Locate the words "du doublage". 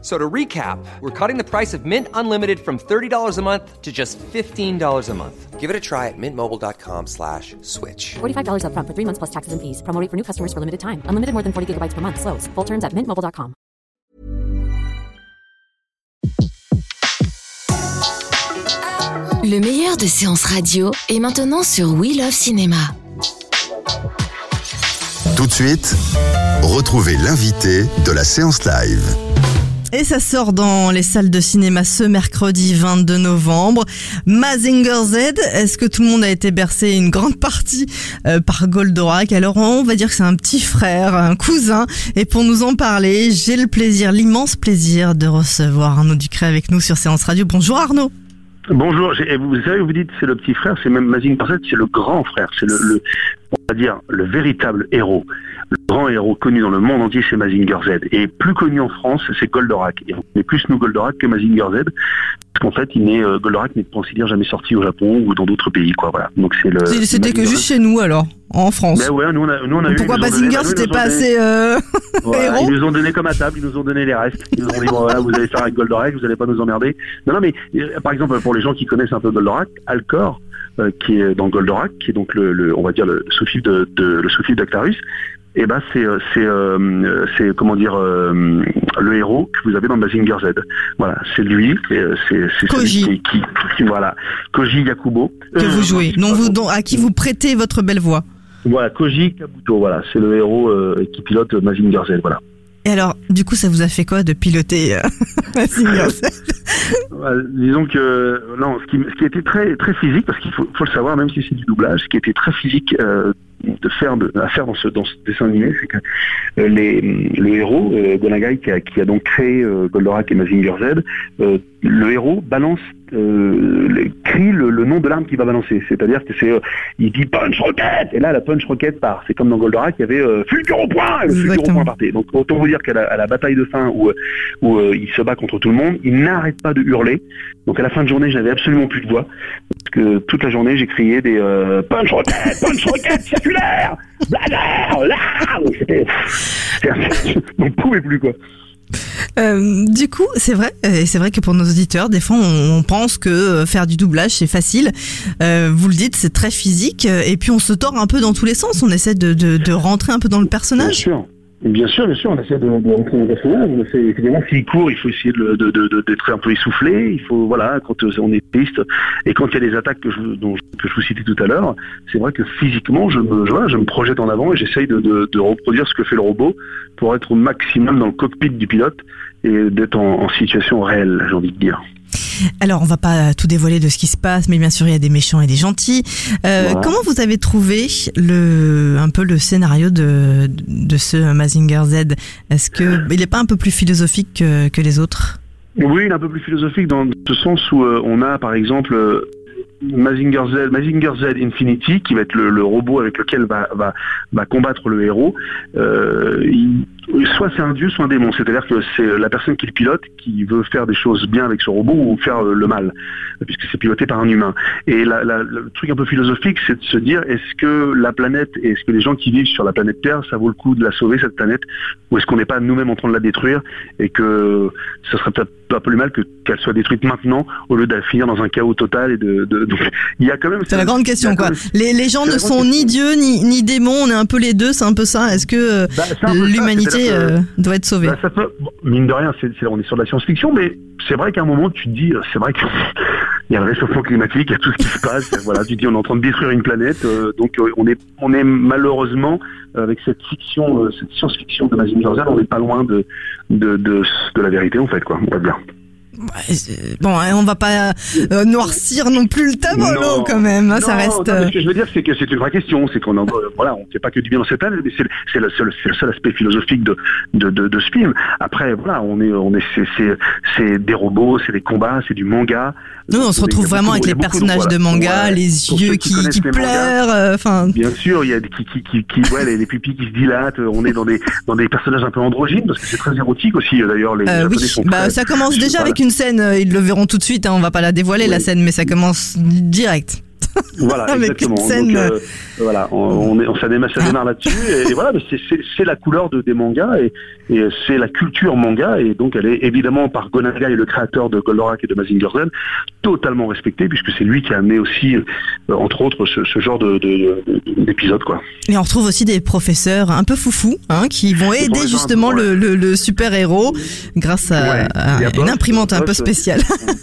111.54-112.00, 153.86-154.32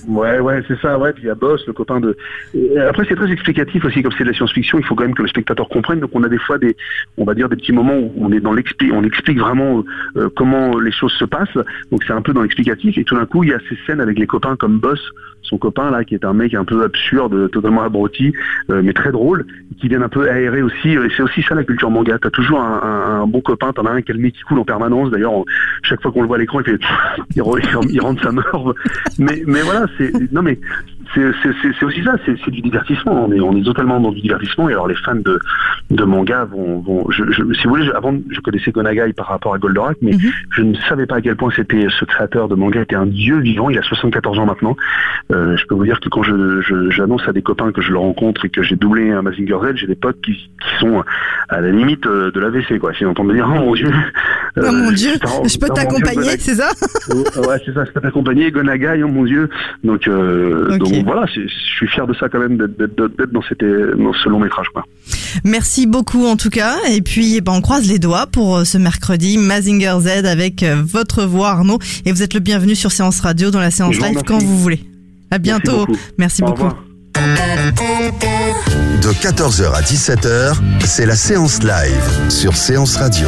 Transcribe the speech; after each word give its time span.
Ouais, 0.07 0.39
ouais, 0.39 0.63
c'est 0.67 0.79
ça, 0.81 0.97
ouais. 0.97 1.11
Puis 1.13 1.23
il 1.23 1.27
y 1.27 1.29
a 1.31 1.35
Boss, 1.35 1.61
le 1.67 1.73
copain 1.73 1.99
de. 1.99 2.15
Et 2.53 2.77
après, 2.79 3.05
c'est 3.09 3.15
très 3.15 3.31
explicatif 3.35 3.85
aussi, 3.85 4.01
comme 4.01 4.11
c'est 4.17 4.23
de 4.23 4.29
la 4.29 4.35
science-fiction. 4.35 4.79
Il 4.79 4.85
faut 4.85 4.95
quand 4.95 5.03
même 5.03 5.13
que 5.13 5.21
le 5.21 5.27
spectateur 5.27 5.69
comprenne. 5.69 5.99
Donc, 5.99 6.09
on 6.13 6.23
a 6.23 6.29
des 6.29 6.39
fois 6.39 6.57
des, 6.57 6.75
on 7.17 7.23
va 7.23 7.35
dire 7.35 7.47
des 7.47 7.55
petits 7.55 7.71
moments 7.71 7.97
où 7.97 8.11
on 8.17 8.31
est 8.31 8.39
dans 8.39 8.53
l'expli, 8.53 8.91
on 8.91 9.03
explique 9.03 9.39
vraiment 9.39 9.83
euh, 10.17 10.29
comment 10.35 10.79
les 10.79 10.91
choses 10.91 11.13
se 11.13 11.25
passent. 11.25 11.57
Donc, 11.91 12.03
c'est 12.05 12.13
un 12.13 12.21
peu 12.21 12.33
dans 12.33 12.41
l'explicatif. 12.41 12.97
Et 12.97 13.03
tout 13.03 13.15
d'un 13.15 13.25
coup, 13.25 13.43
il 13.43 13.51
y 13.51 13.53
a 13.53 13.59
ces 13.69 13.77
scènes 13.85 14.01
avec 14.01 14.17
les 14.17 14.27
copains 14.27 14.55
comme 14.55 14.79
Boss, 14.79 14.99
son 15.43 15.57
copain 15.57 15.91
là, 15.91 16.03
qui 16.03 16.15
est 16.15 16.25
un 16.25 16.33
mec 16.33 16.53
un 16.55 16.65
peu 16.65 16.83
absurde, 16.83 17.51
totalement 17.51 17.83
abruti, 17.83 18.33
euh, 18.71 18.81
mais 18.83 18.93
très 18.93 19.11
drôle, 19.11 19.45
qui 19.79 19.87
viennent 19.87 20.03
un 20.03 20.09
peu 20.09 20.29
aérer 20.29 20.61
aussi. 20.61 20.89
Et 20.89 21.07
c'est 21.15 21.23
aussi 21.23 21.43
ça 21.43 21.55
la 21.55 21.63
culture 21.63 21.91
manga. 21.91 22.17
T'as 22.19 22.31
toujours 22.31 22.59
un, 22.61 23.27
bon 23.27 23.41
copain. 23.41 23.71
T'en 23.73 23.85
as 23.85 23.91
un 23.91 23.95
nez 23.95 24.31
qui 24.31 24.41
coule 24.41 24.59
en 24.59 24.65
permanence. 24.65 25.11
D'ailleurs, 25.11 25.33
chaque 25.83 26.01
fois 26.01 26.11
qu'on 26.11 26.21
le 26.21 26.27
voit 26.27 26.37
à 26.37 26.39
l'écran, 26.39 26.59
il 26.61 26.65
fait, 26.65 26.79
il, 27.35 27.41
re- 27.41 27.59
il 27.61 27.69
re- 27.69 27.89
il 27.91 28.01
rentre 28.01 28.23
sa 28.23 28.31
morve. 28.31 28.73
Mais, 29.19 29.43
mais 29.45 29.61
voilà, 29.61 29.85
c'est 29.97 30.11
non 30.31 30.41
mais 30.41 30.59
c'est 31.13 31.83
aussi 31.85 32.03
ça, 32.03 32.15
c'est 32.25 32.51
du 32.51 32.61
divertissement. 32.61 33.25
On 33.27 33.31
est 33.31 33.39
on 33.39 33.55
est 33.55 33.63
totalement 33.63 33.99
dans 33.99 34.11
du 34.11 34.21
divertissement. 34.21 34.69
Et 34.69 34.73
alors 34.73 34.87
les 34.87 34.95
fans 34.95 35.15
de 35.15 35.39
de 35.91 36.03
manga 36.03 36.45
vont 36.45 36.79
vont. 36.79 37.09
Je, 37.11 37.23
je- 37.31 37.43
si 37.53 37.63
vous 37.65 37.69
voulez, 37.69 37.85
je- 37.85 37.91
avant 37.91 38.13
je 38.29 38.39
connaissais 38.41 38.71
Gonagai 38.71 39.13
par 39.13 39.27
rapport 39.27 39.53
à 39.53 39.57
Goldorak, 39.59 39.97
mais 40.01 40.11
Mhm. 40.13 40.31
je 40.51 40.61
ne 40.63 40.75
savais 40.89 41.05
pas 41.05 41.17
à 41.17 41.21
quel 41.21 41.35
point 41.35 41.51
c'était 41.55 41.87
ce 41.89 42.05
créateur 42.05 42.47
de 42.47 42.55
manga 42.55 42.81
était 42.81 42.95
un 42.95 43.05
dieu 43.05 43.39
vivant. 43.39 43.69
Il 43.69 43.77
a 43.77 43.83
74 43.83 44.39
ans 44.39 44.45
maintenant. 44.45 44.75
Euh, 45.31 45.55
je 45.57 45.65
peux 45.65 45.75
vous 45.75 45.85
dire 45.85 45.99
que 45.99 46.09
quand 46.09 46.23
j'annonce 46.89 47.27
à 47.27 47.33
des 47.33 47.41
copains 47.41 47.71
que 47.71 47.81
je 47.81 47.91
le 47.91 47.97
rencontre 47.97 48.45
et 48.45 48.49
que 48.49 48.61
j'ai 48.63 48.75
doublé 48.75 49.11
un 49.11 49.21
Mazinger 49.21 49.57
Z, 49.63 49.75
j'ai 49.75 49.87
des 49.87 49.95
potes 49.95 50.19
qui, 50.21 50.33
qui 50.33 50.75
sont 50.79 51.03
à 51.49 51.61
la 51.61 51.71
limite 51.71 52.05
euh, 52.07 52.31
de 52.31 52.39
l'AVC 52.39 52.79
quoi. 52.79 52.93
S'ils 52.93 53.07
entendent 53.07 53.27
me 53.27 53.33
dire 53.35 53.47
oh 53.49 53.59
mon 53.59 53.73
dieu. 53.73 53.89
Oh 54.57 54.61
Euh, 54.61 54.71
mon 54.71 54.91
dieu, 54.91 55.11
oh, 55.25 55.43
je 55.47 55.57
peux 55.57 55.67
oh, 55.69 55.73
t'accompagner, 55.73 56.31
c'est 56.39 56.55
ça 56.55 56.69
ouais, 57.09 57.57
c'est 57.65 57.73
ça, 57.73 57.83
je 57.85 57.91
peux 57.91 58.01
t'accompagner, 58.01 58.51
Gonagai, 58.51 59.03
oh 59.03 59.07
mon 59.07 59.23
dieu. 59.25 59.49
Donc, 59.83 60.07
euh, 60.07 60.77
donc 60.77 60.93
voilà, 61.05 61.25
je 61.27 61.41
suis 61.47 61.87
fier 61.87 62.07
de 62.07 62.13
ça 62.13 62.29
quand 62.29 62.39
même, 62.39 62.57
d'être- 62.57 63.31
dans, 63.31 63.41
cette- 63.41 63.63
dans 63.63 64.13
ce 64.13 64.29
long 64.29 64.39
métrage. 64.39 64.67
Quoi. 64.73 64.83
Merci 65.43 65.87
beaucoup 65.87 66.25
en 66.25 66.37
tout 66.37 66.49
cas. 66.49 66.75
Et 66.91 67.01
puis, 67.01 67.35
eh 67.35 67.41
ben, 67.41 67.53
on 67.53 67.61
croise 67.61 67.87
les 67.87 67.99
doigts 67.99 68.27
pour 68.27 68.57
euh, 68.57 68.63
ce 68.63 68.77
mercredi 68.77 69.37
Mazinger 69.37 69.95
Z 69.99 70.25
avec 70.25 70.63
euh, 70.63 70.81
votre 70.85 71.23
voix 71.25 71.49
Arnaud. 71.49 71.79
Et 72.05 72.11
vous 72.11 72.23
êtes 72.23 72.33
le 72.33 72.39
bienvenu 72.39 72.75
sur 72.75 72.91
Séance 72.91 73.19
Radio 73.21 73.51
dans 73.51 73.59
la 73.59 73.71
séance 73.71 73.97
live 73.97 74.21
quand 74.25 74.41
vous 74.41 74.57
voulez. 74.59 74.79
À 75.31 75.37
bientôt. 75.37 75.85
beaucoup. 75.85 75.97
Merci 76.17 76.43
Au 76.43 76.47
beaucoup. 76.47 76.69
De 79.01 79.09
14h 79.11 79.73
à 79.73 79.81
17h, 79.81 80.55
c'est 80.85 81.05
la 81.05 81.15
séance 81.15 81.61
live 81.63 82.29
sur 82.29 82.55
Séance 82.55 82.97
Radio. 82.97 83.27